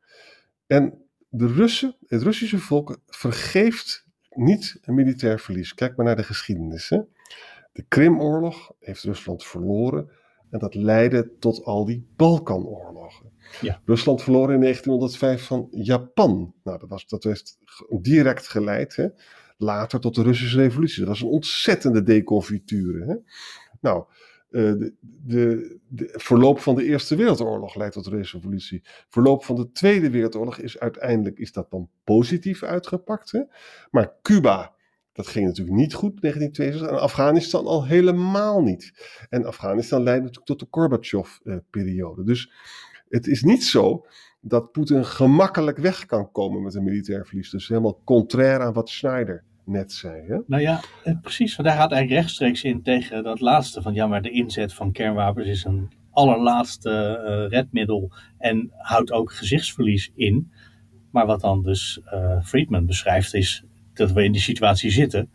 En 0.68 1.10
de 1.30 1.48
Russen, 1.48 1.96
het 2.06 2.22
Russische 2.22 2.60
volk, 2.60 3.02
vergeeft 3.06 4.06
niet 4.30 4.78
een 4.82 4.94
militair 4.94 5.40
verlies. 5.40 5.74
Kijk 5.74 5.96
maar 5.96 6.06
naar 6.06 6.16
de 6.16 6.24
geschiedenis. 6.24 6.90
Hè? 6.90 7.00
De 7.72 7.86
Krimoorlog 7.88 8.74
heeft 8.80 9.04
Rusland 9.04 9.46
verloren. 9.46 10.10
En 10.50 10.60
dat 10.60 10.76
leidde 10.76 11.32
tot 11.40 11.64
al 11.64 11.86
die 11.86 12.08
Balkanoorlogen. 12.16 13.32
Ja. 13.62 13.82
Rusland 13.86 14.22
verloor 14.22 14.54
in 14.54 14.62
1905 14.62 15.44
van 15.44 15.68
Japan. 15.72 16.54
Nou, 16.64 16.80
dat, 16.80 16.90
was, 16.90 17.08
dat 17.08 17.24
heeft 17.24 17.58
direct 18.02 18.48
geleid 18.48 18.96
hè? 18.96 19.08
later 19.58 20.00
tot 20.00 20.16
de 20.16 20.24
Russische 20.24 20.58
revolutie. 20.58 21.00
Dat 21.00 21.08
was 21.08 21.22
een 21.22 21.28
ontzettende 21.28 22.04
deconfiture. 22.04 23.06
Hè? 23.06 23.16
Nou, 23.82 24.06
uh, 24.50 24.72
de, 24.72 24.94
de, 25.02 25.78
de, 25.88 26.14
verloop 26.14 26.60
van 26.60 26.76
de 26.76 26.84
Eerste 26.84 27.16
Wereldoorlog 27.16 27.76
leidt 27.76 27.94
tot 27.94 28.04
de 28.04 28.10
revolutie. 28.10 28.82
Verloop 29.10 29.44
van 29.44 29.56
de 29.56 29.72
Tweede 29.72 30.10
Wereldoorlog 30.10 30.58
is 30.58 30.80
uiteindelijk 30.80 31.38
is 31.38 31.52
dat 31.52 31.72
dan 31.72 31.90
positief 32.04 32.64
uitgepakt. 32.64 33.32
Hè? 33.32 33.42
Maar 33.92 34.14
Cuba, 34.22 34.74
dat 35.20 35.28
ging 35.28 35.46
natuurlijk 35.46 35.78
niet 35.78 35.94
goed 35.94 36.14
in 36.14 36.20
1962 36.22 36.98
en 36.98 37.04
Afghanistan 37.04 37.66
al 37.66 37.86
helemaal 37.86 38.62
niet. 38.62 38.94
En 39.30 39.46
Afghanistan 39.46 40.04
leidde 40.04 40.22
natuurlijk 40.22 40.48
tot 40.48 40.60
de 40.60 40.68
Gorbachev-periode. 40.72 42.24
Dus 42.24 42.52
het 43.10 43.28
is 43.28 43.44
niet 43.44 43.64
zo 43.64 44.06
dat 44.42 44.72
Poetin 44.72 45.06
gemakkelijk 45.06 45.78
weg 45.78 46.06
kan 46.06 46.32
komen 46.32 46.64
met 46.64 46.76
een 46.76 46.84
militair 46.84 47.26
verlies. 47.26 47.50
Dus 47.50 47.68
helemaal 47.68 48.02
contrair 48.04 48.62
aan 48.62 48.74
wat 48.74 48.90
Schneider 48.90 49.44
net 49.66 49.92
zei. 49.92 50.28
Hè? 50.28 50.38
Nou 50.48 50.62
ja, 50.62 50.82
precies. 51.22 51.56
Want 51.56 51.68
hij 51.68 51.78
gaat 51.78 51.92
eigenlijk 51.92 52.22
rechtstreeks 52.22 52.64
in 52.64 52.82
tegen 52.84 53.24
dat 53.24 53.40
laatste 53.40 53.82
van 53.82 53.94
ja, 53.94 54.08
maar 54.08 54.22
de 54.22 54.32
inzet 54.32 54.74
van 54.74 54.92
kernwapens 54.92 55.48
is 55.48 55.64
een 55.64 55.92
allerlaatste 56.12 56.90
uh, 56.90 57.58
redmiddel 57.58 58.12
en 58.38 58.72
houdt 58.78 59.12
ook 59.12 59.34
gezichtsverlies 59.34 60.12
in. 60.16 60.52
Maar 61.12 61.26
wat 61.26 61.42
dan 61.42 61.64
dus 61.64 62.02
uh, 62.14 62.42
Friedman 62.44 62.86
beschrijft 62.86 63.34
is 63.34 63.64
dat 63.94 64.12
we 64.12 64.24
in 64.24 64.32
die 64.32 64.42
situatie 64.42 64.92
zitten, 64.92 65.32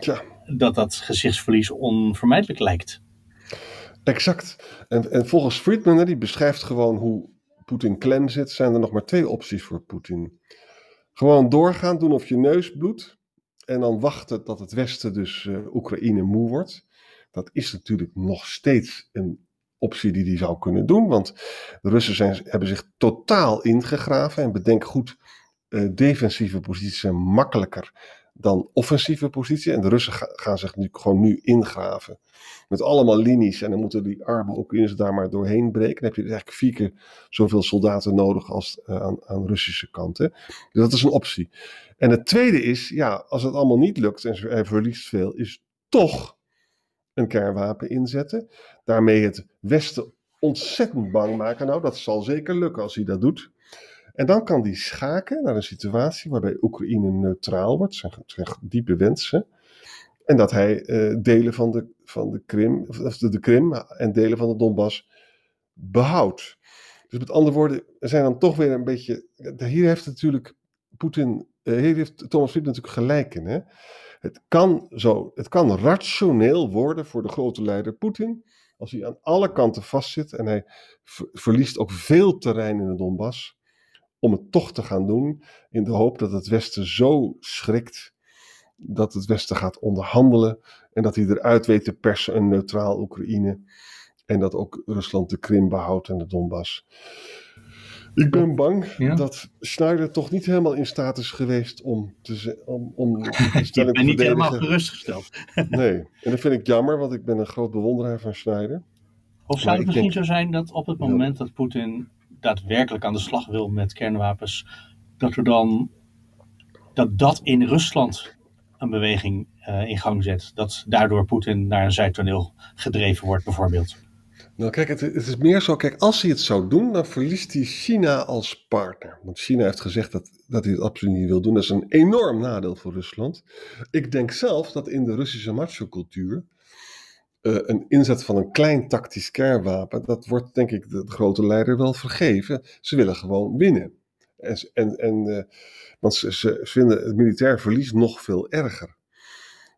ja. 0.00 0.22
dat 0.56 0.74
dat 0.74 0.94
gezichtsverlies 0.94 1.70
onvermijdelijk 1.70 2.58
lijkt. 2.58 3.02
Exact. 4.04 4.56
En, 4.88 5.10
en 5.10 5.26
volgens 5.26 5.58
Friedman, 5.58 6.04
die 6.04 6.16
beschrijft 6.16 6.62
gewoon 6.62 6.96
hoe 6.96 7.28
Poetin 7.64 7.98
klem 7.98 8.28
zit, 8.28 8.50
zijn 8.50 8.74
er 8.74 8.80
nog 8.80 8.92
maar 8.92 9.04
twee 9.04 9.28
opties 9.28 9.62
voor 9.62 9.80
Poetin. 9.80 10.40
Gewoon 11.12 11.48
doorgaan, 11.48 11.98
doen 11.98 12.12
of 12.12 12.26
je 12.26 12.36
neus 12.36 12.76
bloedt. 12.76 13.18
En 13.64 13.80
dan 13.80 14.00
wachten 14.00 14.44
dat 14.44 14.58
het 14.60 14.72
Westen 14.72 15.12
dus 15.12 15.44
uh, 15.44 15.74
Oekraïne 15.74 16.22
moe 16.22 16.48
wordt. 16.48 16.86
Dat 17.30 17.50
is 17.52 17.72
natuurlijk 17.72 18.10
nog 18.14 18.46
steeds 18.46 19.08
een 19.12 19.48
optie 19.78 20.12
die 20.12 20.24
hij 20.24 20.36
zou 20.36 20.58
kunnen 20.58 20.86
doen. 20.86 21.08
Want 21.08 21.34
de 21.80 21.88
Russen 21.88 22.14
zijn, 22.14 22.40
hebben 22.44 22.68
zich 22.68 22.90
totaal 22.96 23.62
ingegraven. 23.62 24.42
En 24.42 24.52
bedenk 24.52 24.84
goed, 24.84 25.16
defensieve 25.94 26.60
posities 26.60 27.00
zijn 27.00 27.16
makkelijker 27.16 27.92
dan 28.40 28.70
offensieve 28.72 29.28
posities. 29.28 29.72
En 29.72 29.80
de 29.80 29.88
Russen 29.88 30.12
gaan 30.16 30.58
zich 30.58 30.76
nu 30.76 30.88
gewoon 30.92 31.20
nu 31.20 31.40
ingraven. 31.42 32.18
Met 32.68 32.82
allemaal 32.82 33.16
linies. 33.16 33.62
En 33.62 33.70
dan 33.70 33.80
moeten 33.80 34.02
die 34.02 34.24
armen 34.24 34.56
ook 34.56 34.72
eens 34.72 34.96
daar 34.96 35.14
maar 35.14 35.30
doorheen 35.30 35.70
breken. 35.70 35.94
Dan 35.94 36.04
heb 36.04 36.14
je 36.14 36.22
dus 36.22 36.30
eigenlijk 36.30 36.58
vier 36.58 36.74
keer 36.74 36.92
zoveel 37.28 37.62
soldaten 37.62 38.14
nodig 38.14 38.50
als 38.50 38.80
uh, 38.86 39.02
aan, 39.02 39.16
aan 39.26 39.46
Russische 39.46 39.90
kant. 39.90 40.18
Hè? 40.18 40.28
Dus 40.28 40.82
dat 40.82 40.92
is 40.92 41.02
een 41.02 41.10
optie. 41.10 41.50
En 41.96 42.10
het 42.10 42.26
tweede 42.26 42.62
is, 42.62 42.88
ja, 42.88 43.24
als 43.28 43.42
het 43.42 43.54
allemaal 43.54 43.78
niet 43.78 43.98
lukt 43.98 44.24
en 44.24 44.36
hij 44.48 44.64
verliest 44.64 45.08
veel, 45.08 45.32
is 45.32 45.62
toch 45.88 46.36
een 47.14 47.28
kernwapen 47.28 47.88
inzetten. 47.88 48.48
Daarmee 48.84 49.22
het 49.22 49.46
Westen 49.60 50.12
ontzettend 50.38 51.10
bang 51.12 51.36
maken. 51.36 51.66
Nou, 51.66 51.80
dat 51.80 51.96
zal 51.96 52.22
zeker 52.22 52.58
lukken 52.58 52.82
als 52.82 52.94
hij 52.94 53.04
dat 53.04 53.20
doet. 53.20 53.50
En 54.14 54.26
dan 54.26 54.44
kan 54.44 54.62
hij 54.62 54.74
schaken 54.74 55.42
naar 55.42 55.56
een 55.56 55.62
situatie 55.62 56.30
waarbij 56.30 56.56
Oekraïne 56.60 57.10
neutraal 57.10 57.78
wordt. 57.78 57.94
zijn, 57.94 58.12
zijn 58.26 58.46
diepe 58.60 58.96
wensen. 58.96 59.46
En 60.24 60.36
dat 60.36 60.50
hij 60.50 60.88
uh, 60.88 61.16
delen 61.22 61.54
van 61.54 61.70
de, 61.70 61.86
van 62.04 62.30
de 62.30 62.42
Krim, 62.46 62.84
of 62.88 63.18
de, 63.18 63.28
de 63.28 63.40
Krim 63.40 63.72
en 63.74 64.12
delen 64.12 64.38
van 64.38 64.48
de 64.48 64.56
Donbass 64.56 65.08
behoudt. 65.72 66.58
Dus 67.08 67.18
met 67.18 67.30
andere 67.30 67.56
woorden, 67.56 67.82
er 67.98 68.08
zijn 68.08 68.22
dan 68.22 68.38
toch 68.38 68.56
weer 68.56 68.70
een 68.70 68.84
beetje. 68.84 69.26
Hier 69.56 69.86
heeft 69.86 70.06
natuurlijk 70.06 70.54
Poetin, 70.96 71.46
uh, 71.62 71.76
hier 71.80 71.96
heeft 71.96 72.30
Thomas 72.30 72.50
Fried 72.50 72.64
natuurlijk 72.64 72.94
gelijk 72.94 73.34
in. 73.34 73.46
Hè? 73.46 73.58
Het 74.20 74.42
kan 74.48 74.86
zo, 74.94 75.30
het 75.34 75.48
kan 75.48 75.78
rationeel 75.78 76.70
worden 76.70 77.06
voor 77.06 77.22
de 77.22 77.28
grote 77.28 77.62
leider 77.62 77.92
Poetin. 77.92 78.44
Als 78.76 78.90
hij 78.90 79.06
aan 79.06 79.18
alle 79.20 79.52
kanten 79.52 79.82
vastzit 79.82 80.32
en 80.32 80.46
hij 80.46 80.64
verliest 81.32 81.78
ook 81.78 81.90
veel 81.90 82.38
terrein 82.38 82.80
in 82.80 82.86
de 82.86 82.94
Donbass. 82.94 83.59
Om 84.20 84.32
het 84.32 84.52
toch 84.52 84.72
te 84.72 84.82
gaan 84.82 85.06
doen 85.06 85.42
in 85.70 85.84
de 85.84 85.90
hoop 85.90 86.18
dat 86.18 86.32
het 86.32 86.48
Westen 86.48 86.86
zo 86.86 87.36
schrikt 87.40 88.14
dat 88.76 89.14
het 89.14 89.24
Westen 89.24 89.56
gaat 89.56 89.78
onderhandelen 89.78 90.58
en 90.92 91.02
dat 91.02 91.16
hij 91.16 91.24
eruit 91.24 91.66
weet 91.66 91.84
te 91.84 91.92
persen 91.92 92.36
een 92.36 92.48
neutraal 92.48 93.00
Oekraïne 93.00 93.58
en 94.26 94.40
dat 94.40 94.54
ook 94.54 94.82
Rusland 94.86 95.30
de 95.30 95.38
Krim 95.38 95.68
behoudt 95.68 96.08
en 96.08 96.18
de 96.18 96.26
Donbass. 96.26 96.86
Ik 98.14 98.30
ben 98.30 98.54
bang 98.54 98.86
dat 99.14 99.50
Schneider 99.60 100.10
toch 100.10 100.30
niet 100.30 100.46
helemaal 100.46 100.72
in 100.72 100.86
staat 100.86 101.18
is 101.18 101.30
geweest 101.30 101.82
om 101.82 102.14
te 102.22 102.62
om, 102.66 102.92
om 102.96 103.24
stelling 103.62 103.96
te 103.96 104.02
niet 104.02 104.20
helemaal 104.20 104.50
gerustgesteld. 104.50 105.28
nee, 105.68 105.92
en 105.94 106.30
dat 106.30 106.40
vind 106.40 106.54
ik 106.54 106.66
jammer, 106.66 106.98
want 106.98 107.12
ik 107.12 107.24
ben 107.24 107.38
een 107.38 107.46
groot 107.46 107.70
bewonderaar 107.70 108.20
van 108.20 108.34
Schneider. 108.34 108.82
Of 109.46 109.60
zou 109.60 109.76
het 109.76 109.86
misschien 109.86 110.12
zo 110.12 110.22
zijn 110.22 110.50
dat 110.50 110.72
op 110.72 110.86
het 110.86 110.98
moment 110.98 111.36
dat 111.36 111.52
Poetin 111.52 112.08
daadwerkelijk 112.40 113.04
aan 113.04 113.12
de 113.12 113.18
slag 113.18 113.46
wil 113.46 113.68
met 113.68 113.92
kernwapens, 113.92 114.66
dat 115.16 115.36
er 115.36 115.44
dan 115.44 115.90
dat 116.94 117.18
dat 117.18 117.40
in 117.42 117.62
Rusland 117.62 118.36
een 118.78 118.90
beweging 118.90 119.46
uh, 119.68 119.88
in 119.88 119.98
gang 119.98 120.24
zet, 120.24 120.50
dat 120.54 120.84
daardoor 120.88 121.24
Poetin 121.24 121.66
naar 121.66 121.84
een 121.84 121.92
zijtoneel 121.92 122.52
gedreven 122.74 123.26
wordt 123.26 123.44
bijvoorbeeld? 123.44 123.96
Nou, 124.56 124.70
kijk, 124.70 124.88
het, 124.88 125.00
het, 125.00 125.26
is 125.26 125.36
meer 125.36 125.60
zo. 125.60 125.76
Kijk, 125.76 125.96
als 125.96 126.22
hij 126.22 126.30
het 126.30 126.40
zou 126.40 126.68
doen, 126.68 126.92
dan 126.92 127.06
verliest 127.06 127.52
hij 127.52 127.62
China 127.62 128.24
als 128.24 128.66
partner. 128.68 129.18
Want 129.22 129.38
China 129.38 129.64
heeft 129.64 129.80
gezegd 129.80 130.12
dat, 130.12 130.30
dat 130.46 130.64
hij 130.64 130.72
het 130.72 130.82
absoluut 130.82 131.14
niet 131.14 131.28
wil 131.28 131.40
doen. 131.40 131.54
Dat 131.54 131.62
is 131.62 131.68
een 131.68 131.86
enorm 131.88 132.40
nadeel 132.40 132.76
voor 132.76 132.92
Rusland. 132.92 133.42
Ik 133.90 134.12
denk 134.12 134.30
zelf 134.30 134.72
dat 134.72 134.88
in 134.88 135.04
de 135.04 135.14
Russische 135.14 135.52
macho-cultuur. 135.52 136.44
Uh, 137.42 137.58
een 137.62 137.84
inzet 137.88 138.24
van 138.24 138.36
een 138.36 138.50
klein 138.52 138.88
tactisch 138.88 139.30
kernwapen. 139.30 140.04
dat 140.04 140.26
wordt 140.26 140.54
denk 140.54 140.70
ik 140.70 140.90
de, 140.90 141.02
grote 141.06 141.46
leider 141.46 141.76
wel 141.76 141.92
vergeven. 141.92 142.62
Ze 142.80 142.96
willen 142.96 143.16
gewoon 143.16 143.56
winnen. 143.56 143.92
En, 144.38 144.70
en, 144.72 144.96
en, 144.96 145.26
uh, 145.26 145.42
want 146.00 146.14
ze, 146.14 146.60
vinden 146.62 147.06
het 147.06 147.16
militair 147.16 147.60
verlies 147.60 147.92
nog 147.92 148.22
veel 148.22 148.50
erger. 148.50 148.96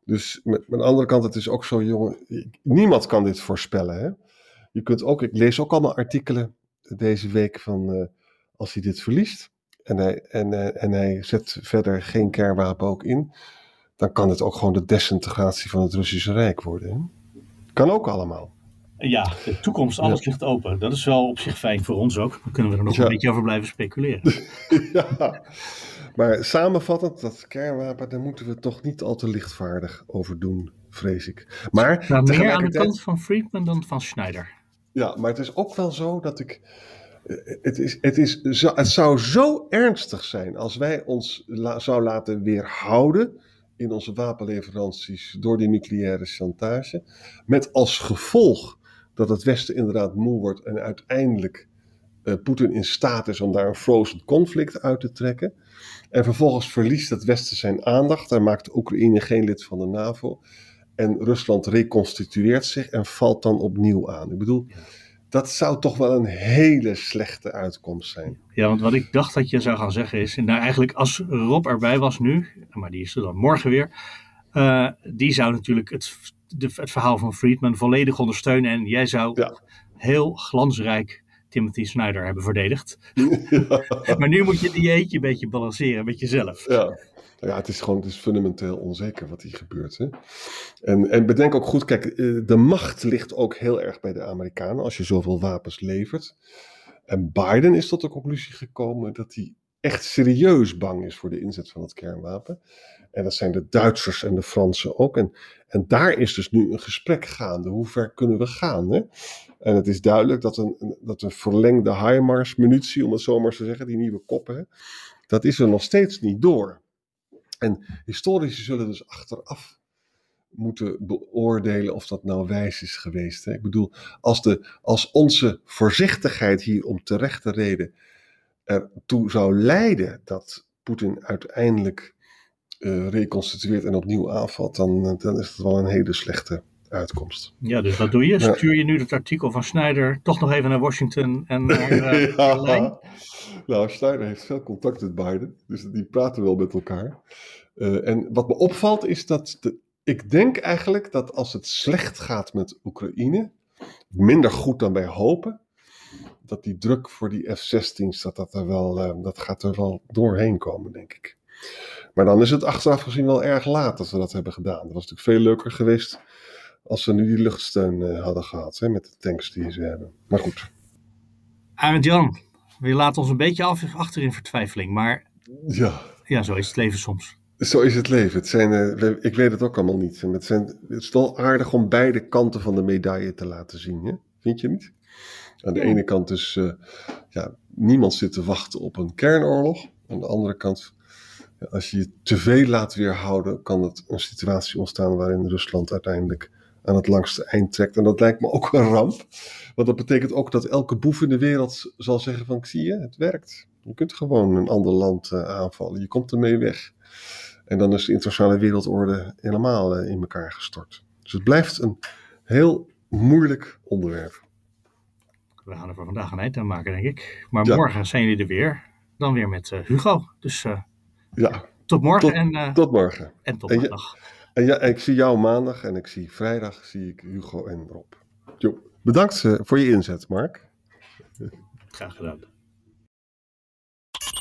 Dus 0.04 0.40
met, 0.44 0.68
met 0.68 0.78
de 0.78 0.86
andere 0.86 1.06
kant, 1.06 1.24
het 1.24 1.34
is 1.34 1.48
ook 1.48 1.64
zo, 1.64 1.82
jongen. 1.82 2.16
Niemand 2.62 3.06
kan 3.06 3.24
dit 3.24 3.40
voorspellen. 3.40 4.00
Hè? 4.00 4.10
Je 4.72 4.82
kunt 4.82 5.02
ook, 5.02 5.22
ik 5.22 5.36
lees 5.36 5.60
ook 5.60 5.70
allemaal 5.70 5.96
artikelen 5.96 6.54
deze 6.96 7.28
week 7.28 7.60
van 7.60 7.94
uh, 7.94 8.04
als 8.56 8.72
hij 8.72 8.82
dit 8.82 9.00
verliest 9.00 9.50
en 9.82 9.96
hij, 9.96 10.20
en, 10.20 10.74
en 10.80 10.92
hij 10.92 11.22
zet 11.22 11.58
verder 11.60 12.02
geen 12.02 12.30
kernwapen 12.30 12.86
ook 12.86 13.04
in, 13.04 13.32
dan 13.96 14.12
kan 14.12 14.28
het 14.28 14.42
ook 14.42 14.54
gewoon 14.54 14.72
de 14.72 14.84
desintegratie 14.84 15.70
van 15.70 15.82
het 15.82 15.94
Russische 15.94 16.32
Rijk 16.32 16.62
worden. 16.62 16.90
Hè? 16.90 17.20
Kan 17.72 17.90
ook 17.90 18.08
allemaal. 18.08 18.50
Ja, 19.08 19.32
de 19.44 19.60
toekomst, 19.60 19.98
alles 19.98 20.24
ja. 20.24 20.30
ligt 20.30 20.42
open. 20.42 20.78
Dat 20.78 20.92
is 20.92 21.04
wel 21.04 21.28
op 21.28 21.38
zich 21.38 21.58
fijn 21.58 21.84
voor 21.84 21.96
ons 21.96 22.18
ook. 22.18 22.40
Dan 22.44 22.52
kunnen 22.52 22.72
we 22.72 22.78
er 22.78 22.84
nog 22.84 22.96
ja. 22.96 23.02
een 23.02 23.08
beetje 23.08 23.30
over 23.30 23.42
blijven 23.42 23.66
speculeren. 23.66 24.32
ja, 24.92 25.42
maar 26.14 26.44
samenvattend, 26.44 27.20
dat 27.20 27.46
kernwapen, 27.48 28.08
daar 28.08 28.20
moeten 28.20 28.46
we 28.46 28.54
toch 28.54 28.82
niet 28.82 29.02
al 29.02 29.14
te 29.14 29.28
lichtvaardig 29.28 30.04
over 30.06 30.38
doen, 30.38 30.72
vrees 30.90 31.28
ik. 31.28 31.68
Maar 31.70 32.04
nou, 32.08 32.22
meer 32.22 32.52
aan 32.52 32.64
de 32.64 32.70
kant 32.70 33.00
van 33.00 33.20
Friedman 33.20 33.64
dan 33.64 33.84
van 33.84 34.00
Schneider. 34.00 34.52
Ja, 34.92 35.16
maar 35.16 35.30
het 35.30 35.38
is 35.38 35.56
ook 35.56 35.74
wel 35.74 35.92
zo 35.92 36.20
dat 36.20 36.40
ik. 36.40 36.60
Het, 37.62 37.78
is, 37.78 37.98
het, 38.00 38.18
is 38.18 38.40
zo, 38.40 38.72
het 38.74 38.88
zou 38.88 39.18
zo 39.18 39.66
ernstig 39.68 40.24
zijn 40.24 40.56
als 40.56 40.76
wij 40.76 41.04
ons 41.04 41.42
la, 41.46 41.78
zou 41.78 42.02
laten 42.02 42.42
weerhouden 42.42 43.40
in 43.82 43.92
onze 43.92 44.12
wapenleveranties 44.12 45.36
door 45.40 45.58
die 45.58 45.68
nucleaire 45.68 46.24
chantage. 46.24 47.02
Met 47.46 47.72
als 47.72 47.98
gevolg 47.98 48.78
dat 49.14 49.28
het 49.28 49.42
Westen 49.42 49.74
inderdaad 49.74 50.14
moe 50.14 50.40
wordt 50.40 50.64
en 50.64 50.78
uiteindelijk 50.78 51.68
uh, 52.24 52.34
Poetin 52.42 52.72
in 52.72 52.84
staat 52.84 53.28
is 53.28 53.40
om 53.40 53.52
daar 53.52 53.68
een 53.68 53.74
frozen 53.74 54.24
conflict 54.24 54.82
uit 54.82 55.00
te 55.00 55.12
trekken. 55.12 55.52
En 56.10 56.24
vervolgens 56.24 56.72
verliest 56.72 57.10
het 57.10 57.24
Westen 57.24 57.56
zijn 57.56 57.86
aandacht 57.86 58.32
en 58.32 58.42
maakt 58.42 58.76
Oekraïne 58.76 59.20
geen 59.20 59.44
lid 59.44 59.64
van 59.64 59.78
de 59.78 59.86
NAVO. 59.86 60.40
En 60.94 61.24
Rusland 61.24 61.66
reconstitueert 61.66 62.64
zich 62.64 62.88
en 62.88 63.06
valt 63.06 63.42
dan 63.42 63.60
opnieuw 63.60 64.10
aan. 64.10 64.32
Ik 64.32 64.38
bedoel, 64.38 64.66
dat 65.32 65.50
zou 65.50 65.80
toch 65.80 65.96
wel 65.96 66.12
een 66.12 66.24
hele 66.24 66.94
slechte 66.94 67.52
uitkomst 67.52 68.12
zijn. 68.12 68.38
Ja, 68.54 68.68
want 68.68 68.80
wat 68.80 68.92
ik 68.92 69.12
dacht 69.12 69.34
dat 69.34 69.50
je 69.50 69.60
zou 69.60 69.76
gaan 69.76 69.92
zeggen 69.92 70.20
is, 70.20 70.36
nou 70.36 70.60
eigenlijk 70.60 70.92
als 70.92 71.22
Rob 71.28 71.66
erbij 71.66 71.98
was 71.98 72.18
nu, 72.18 72.48
maar 72.70 72.90
die 72.90 73.02
is 73.02 73.16
er 73.16 73.22
dan 73.22 73.36
morgen 73.36 73.70
weer, 73.70 73.90
uh, 74.52 74.88
die 75.02 75.32
zou 75.32 75.52
natuurlijk 75.52 75.90
het, 75.90 76.12
de, 76.48 76.70
het 76.74 76.90
verhaal 76.90 77.18
van 77.18 77.34
Friedman 77.34 77.76
volledig 77.76 78.18
ondersteunen 78.18 78.70
en 78.70 78.86
jij 78.86 79.06
zou 79.06 79.40
ja. 79.40 79.60
heel 79.96 80.32
glansrijk 80.32 81.22
Timothy 81.48 81.84
Snyder 81.84 82.24
hebben 82.24 82.42
verdedigd. 82.42 82.98
Ja. 83.14 84.16
maar 84.18 84.28
nu 84.28 84.42
moet 84.42 84.60
je 84.60 84.70
die 84.70 84.90
eentje 84.90 85.16
een 85.16 85.22
beetje 85.22 85.48
balanceren 85.48 86.04
met 86.04 86.18
jezelf. 86.18 86.68
Ja. 86.68 86.98
Ja, 87.46 87.56
het 87.56 87.68
is 87.68 87.80
gewoon 87.80 88.00
het 88.00 88.08
is 88.08 88.16
fundamenteel 88.16 88.76
onzeker 88.76 89.28
wat 89.28 89.42
hier 89.42 89.56
gebeurt. 89.56 89.98
Hè? 89.98 90.08
En, 90.82 91.10
en 91.10 91.26
bedenk 91.26 91.54
ook 91.54 91.64
goed, 91.64 91.84
kijk, 91.84 92.04
eh, 92.04 92.36
de 92.46 92.56
macht 92.56 93.02
ligt 93.02 93.34
ook 93.34 93.56
heel 93.56 93.82
erg 93.82 94.00
bij 94.00 94.12
de 94.12 94.22
Amerikanen 94.22 94.84
als 94.84 94.96
je 94.96 95.04
zoveel 95.04 95.40
wapens 95.40 95.80
levert. 95.80 96.36
En 97.04 97.32
Biden 97.32 97.74
is 97.74 97.88
tot 97.88 98.00
de 98.00 98.08
conclusie 98.08 98.54
gekomen 98.54 99.12
dat 99.12 99.34
hij 99.34 99.54
echt 99.80 100.04
serieus 100.04 100.76
bang 100.76 101.04
is 101.04 101.16
voor 101.16 101.30
de 101.30 101.40
inzet 101.40 101.70
van 101.70 101.82
het 101.82 101.92
kernwapen. 101.92 102.60
En 103.10 103.24
dat 103.24 103.34
zijn 103.34 103.52
de 103.52 103.66
Duitsers 103.68 104.24
en 104.24 104.34
de 104.34 104.42
Fransen 104.42 104.98
ook. 104.98 105.16
En, 105.16 105.32
en 105.68 105.84
daar 105.88 106.18
is 106.18 106.34
dus 106.34 106.50
nu 106.50 106.72
een 106.72 106.80
gesprek 106.80 107.24
gaande. 107.24 107.68
Hoe 107.68 107.86
ver 107.86 108.10
kunnen 108.10 108.38
we 108.38 108.46
gaan? 108.46 108.92
Hè? 108.92 109.00
En 109.58 109.74
het 109.74 109.86
is 109.86 110.00
duidelijk 110.00 110.40
dat 110.40 110.56
een, 110.56 110.96
dat 111.00 111.22
een 111.22 111.30
verlengde 111.30 111.94
HIMARS-munitie, 111.96 113.04
om 113.04 113.12
het 113.12 113.20
zo 113.20 113.40
maar 113.40 113.56
te 113.56 113.64
zeggen, 113.64 113.86
die 113.86 113.96
nieuwe 113.96 114.22
koppen, 114.26 114.68
dat 115.26 115.44
is 115.44 115.58
er 115.58 115.68
nog 115.68 115.82
steeds 115.82 116.20
niet 116.20 116.42
door. 116.42 116.80
En 117.62 117.84
historici 118.04 118.62
zullen 118.62 118.86
dus 118.86 119.06
achteraf 119.06 119.80
moeten 120.50 120.96
beoordelen 121.00 121.94
of 121.94 122.06
dat 122.06 122.24
nou 122.24 122.46
wijs 122.46 122.82
is 122.82 122.96
geweest. 122.96 123.44
Hè? 123.44 123.52
Ik 123.52 123.62
bedoel, 123.62 123.92
als, 124.20 124.42
de, 124.42 124.66
als 124.82 125.10
onze 125.10 125.60
voorzichtigheid 125.64 126.62
hier 126.62 126.84
om 126.84 127.04
terechte 127.04 127.50
reden 127.50 127.94
ertoe 128.64 129.30
zou 129.30 129.54
leiden 129.54 130.20
dat 130.24 130.66
Poetin 130.82 131.26
uiteindelijk 131.26 132.14
uh, 132.78 133.08
reconstitueert 133.08 133.84
en 133.84 133.94
opnieuw 133.94 134.32
aanvalt, 134.32 134.76
dan, 134.76 135.16
dan 135.18 135.38
is 135.40 135.48
het 135.48 135.56
wel 135.56 135.78
een 135.78 135.86
hele 135.86 136.12
slechte 136.12 136.62
uitkomst. 136.92 137.54
Ja, 137.58 137.80
dus 137.80 137.96
wat 137.96 138.10
doe 138.10 138.26
je? 138.26 138.40
Stuur 138.40 138.74
je 138.74 138.84
nu 138.84 138.98
het 138.98 139.12
artikel 139.12 139.50
van 139.50 139.64
Snyder 139.64 140.20
toch 140.22 140.40
nog 140.40 140.52
even 140.52 140.70
naar 140.70 140.78
Washington 140.78 141.44
en 141.46 141.66
naar 141.66 141.92
uh, 141.92 142.36
ja. 142.66 142.98
Nou, 143.66 143.90
Snyder 143.90 144.26
heeft 144.26 144.44
veel 144.44 144.62
contact 144.62 145.00
met 145.00 145.14
Biden, 145.14 145.56
dus 145.66 145.82
die 145.82 146.04
praten 146.04 146.42
wel 146.42 146.54
met 146.54 146.72
elkaar. 146.74 147.20
Uh, 147.74 148.08
en 148.08 148.28
wat 148.32 148.48
me 148.48 148.54
opvalt 148.54 149.06
is 149.06 149.26
dat 149.26 149.56
de, 149.60 149.76
ik 150.04 150.30
denk 150.30 150.56
eigenlijk 150.56 151.12
dat 151.12 151.32
als 151.32 151.52
het 151.52 151.66
slecht 151.66 152.18
gaat 152.18 152.54
met 152.54 152.78
Oekraïne, 152.84 153.50
minder 154.08 154.50
goed 154.50 154.78
dan 154.78 154.92
wij 154.92 155.06
hopen, 155.06 155.60
dat 156.46 156.62
die 156.62 156.78
druk 156.78 157.10
voor 157.10 157.28
die 157.28 157.56
F-16's, 157.56 158.22
dat, 158.22 158.36
dat, 158.36 158.54
er 158.54 158.66
wel, 158.66 158.98
uh, 158.98 159.22
dat 159.22 159.38
gaat 159.38 159.62
er 159.62 159.74
wel 159.76 160.02
doorheen 160.06 160.58
komen, 160.58 160.92
denk 160.92 161.12
ik. 161.12 161.36
Maar 162.14 162.24
dan 162.24 162.42
is 162.42 162.50
het 162.50 162.64
achteraf 162.64 163.00
gezien 163.00 163.26
wel 163.26 163.44
erg 163.44 163.64
laat 163.64 163.98
dat 163.98 164.10
we 164.10 164.18
dat 164.18 164.32
hebben 164.32 164.52
gedaan. 164.52 164.82
Dat 164.82 164.92
was 164.92 165.10
natuurlijk 165.10 165.20
veel 165.20 165.38
leuker 165.38 165.70
geweest 165.70 166.20
als 166.82 167.02
ze 167.02 167.12
nu 167.12 167.26
die 167.26 167.38
luchtsteun 167.42 168.02
eh, 168.02 168.22
hadden 168.22 168.44
gehad 168.44 168.78
hè, 168.78 168.88
met 168.88 169.04
de 169.04 169.16
tanks 169.18 169.50
die 169.52 169.70
ze 169.70 169.80
hebben. 169.80 170.12
Maar 170.28 170.38
goed. 170.38 170.70
Arend 171.74 172.04
Jan, 172.04 172.38
we 172.78 172.88
laten 172.92 173.22
ons 173.22 173.30
een 173.30 173.36
beetje 173.36 173.64
af, 173.64 173.94
achter 173.94 174.22
in 174.22 174.32
vertwijfeling. 174.32 174.92
Maar 174.92 175.26
Ja, 175.66 176.00
ja, 176.24 176.42
zo 176.42 176.54
is 176.54 176.66
het 176.66 176.76
leven 176.76 176.98
soms. 176.98 177.36
zo 177.58 177.80
is 177.80 177.94
het 177.94 178.08
leven. 178.08 178.38
Het 178.38 178.48
zijn, 178.48 178.72
eh, 178.98 179.10
ik 179.20 179.34
weet 179.34 179.50
het 179.50 179.62
ook 179.62 179.76
allemaal 179.76 179.96
niet. 179.96 180.20
Het, 180.20 180.44
zijn, 180.44 180.66
het 180.88 181.02
is 181.02 181.10
wel 181.10 181.38
aardig 181.38 181.72
om 181.72 181.88
beide 181.88 182.28
kanten 182.28 182.60
van 182.60 182.74
de 182.74 182.82
medaille 182.82 183.34
te 183.34 183.46
laten 183.46 183.78
zien. 183.78 184.04
Hè? 184.04 184.12
Vind 184.40 184.60
je 184.60 184.68
niet? 184.68 184.92
Aan 185.60 185.74
de 185.74 185.80
Ja. 185.80 185.86
ene 185.86 186.04
kant 186.04 186.28
dus, 186.28 186.56
eh, 186.56 186.72
ja, 187.28 187.54
niemand 187.74 188.14
zit 188.14 188.32
te 188.32 188.44
wachten 188.44 188.80
op 188.80 188.96
een 188.96 189.14
kernoorlog. 189.14 189.86
Aan 190.08 190.20
de 190.20 190.26
andere 190.26 190.56
kant, 190.56 190.94
als 191.70 191.90
je 191.90 191.98
je 191.98 192.10
te 192.22 192.36
veel 192.36 192.66
laat 192.66 192.94
weerhouden, 192.94 193.62
kan 193.62 193.82
het 193.82 194.04
een 194.08 194.18
situatie 194.20 194.78
ontstaan 194.78 195.16
waarin 195.16 195.48
Rusland 195.48 195.92
uiteindelijk 195.92 196.50
aan 196.84 196.94
het 196.94 197.08
langste 197.08 197.44
eind 197.44 197.72
trekt. 197.72 197.96
En 197.96 198.04
dat 198.04 198.20
lijkt 198.20 198.40
me 198.40 198.50
ook 198.50 198.72
een 198.72 198.88
ramp. 198.88 199.26
Want 199.74 199.86
dat 199.88 199.96
betekent 199.96 200.32
ook 200.32 200.50
dat 200.50 200.64
elke 200.64 200.96
boef 200.96 201.22
in 201.22 201.28
de 201.28 201.38
wereld 201.38 201.92
zal 201.96 202.18
zeggen 202.18 202.46
van, 202.46 202.64
zie 202.64 202.82
je, 202.84 202.98
het 203.00 203.16
werkt. 203.16 203.66
Je 203.80 203.94
kunt 203.94 204.12
gewoon 204.12 204.56
een 204.56 204.68
ander 204.68 204.92
land 204.92 205.30
eh, 205.30 205.42
aanvallen. 205.44 206.00
Je 206.00 206.08
komt 206.08 206.32
ermee 206.32 206.58
weg. 206.58 206.92
En 207.64 207.78
dan 207.78 207.92
is 207.92 208.04
de 208.04 208.12
internationale 208.12 208.58
wereldorde 208.58 209.32
helemaal 209.40 209.96
eh, 209.96 210.10
in 210.10 210.20
elkaar 210.20 210.52
gestort. 210.52 211.04
Dus 211.22 211.32
het 211.32 211.44
blijft 211.44 211.82
een 211.82 211.98
heel 212.44 212.90
moeilijk 213.08 213.78
onderwerp. 213.84 214.42
We 215.64 215.74
gaan 215.76 215.88
er 215.88 215.94
voor 215.94 216.04
vandaag 216.04 216.32
een 216.32 216.38
eind 216.38 216.56
aan 216.56 216.66
maken, 216.66 216.92
denk 216.92 217.04
ik. 217.04 217.46
Maar 217.50 217.66
Ja. 217.66 217.76
morgen 217.76 218.06
zijn 218.06 218.22
jullie 218.22 218.38
er 218.42 218.46
weer. 218.46 218.82
Dan 219.18 219.32
weer 219.32 219.48
met 219.48 219.72
eh, 219.72 219.80
Hugo. 219.80 220.24
Dus 220.40 220.62
Ja, 221.34 221.64
tot 221.86 222.02
morgen 222.02 222.20
Tot- 222.28 222.54
en, 222.54 222.72
tot 222.74 222.92
morgen. 222.92 223.32
en 223.42 223.58
tot 223.58 223.70
en. 223.70 223.90
En 224.52 224.64
ja, 224.64 224.80
ik 224.80 224.98
zie 224.98 225.14
jou 225.14 225.38
maandag 225.38 225.84
en 225.84 225.96
ik 225.96 226.06
zie 226.06 226.32
vrijdag 226.32 226.84
zie 226.84 227.08
ik 227.08 227.20
Hugo 227.20 227.66
en 227.66 227.86
Rob. 227.90 228.12
Jo, 228.58 228.78
bedankt 229.02 229.44
eh, 229.44 229.54
voor 229.58 229.78
je 229.78 229.90
inzet, 229.90 230.28
Mark. 230.28 230.70
Graag 231.90 232.16
gedaan. 232.16 232.40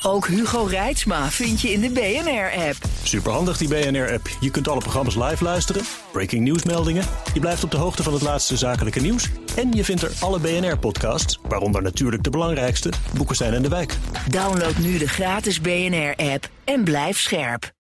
Ook 0.04 0.28
Hugo 0.28 0.64
Reitsma 0.64 1.30
vind 1.30 1.62
je 1.62 1.72
in 1.72 1.82
de 1.82 1.90
BNR-app. 1.90 2.76
Superhandig 3.04 3.58
die 3.58 3.68
BNR-app. 3.68 4.28
Je 4.40 4.52
kunt 4.52 4.68
alle 4.68 4.80
programma's 4.80 5.16
live 5.16 5.44
luisteren, 5.44 5.82
breaking 6.12 6.44
nieuwsmeldingen. 6.44 7.04
Je 7.34 7.40
blijft 7.40 7.64
op 7.64 7.72
de 7.72 7.78
hoogte 7.78 8.04
van 8.04 8.14
het 8.14 8.22
laatste 8.22 8.58
zakelijke 8.58 9.00
nieuws. 9.00 9.30
En 9.58 9.72
je 9.72 9.84
vindt 9.84 10.02
er 10.02 10.12
alle 10.20 10.40
BNR-podcasts, 10.40 11.40
waaronder 11.48 11.82
natuurlijk 11.82 12.24
de 12.24 12.30
belangrijkste, 12.30 12.90
Boekestein 13.18 13.54
en 13.54 13.62
de 13.62 13.70
Wijk. 13.70 13.98
Download 14.30 14.78
nu 14.78 14.98
de 14.98 15.08
gratis 15.08 15.62
BNR-app 15.62 16.50
en 16.64 16.84
blijf 16.84 17.20
scherp. 17.20 17.72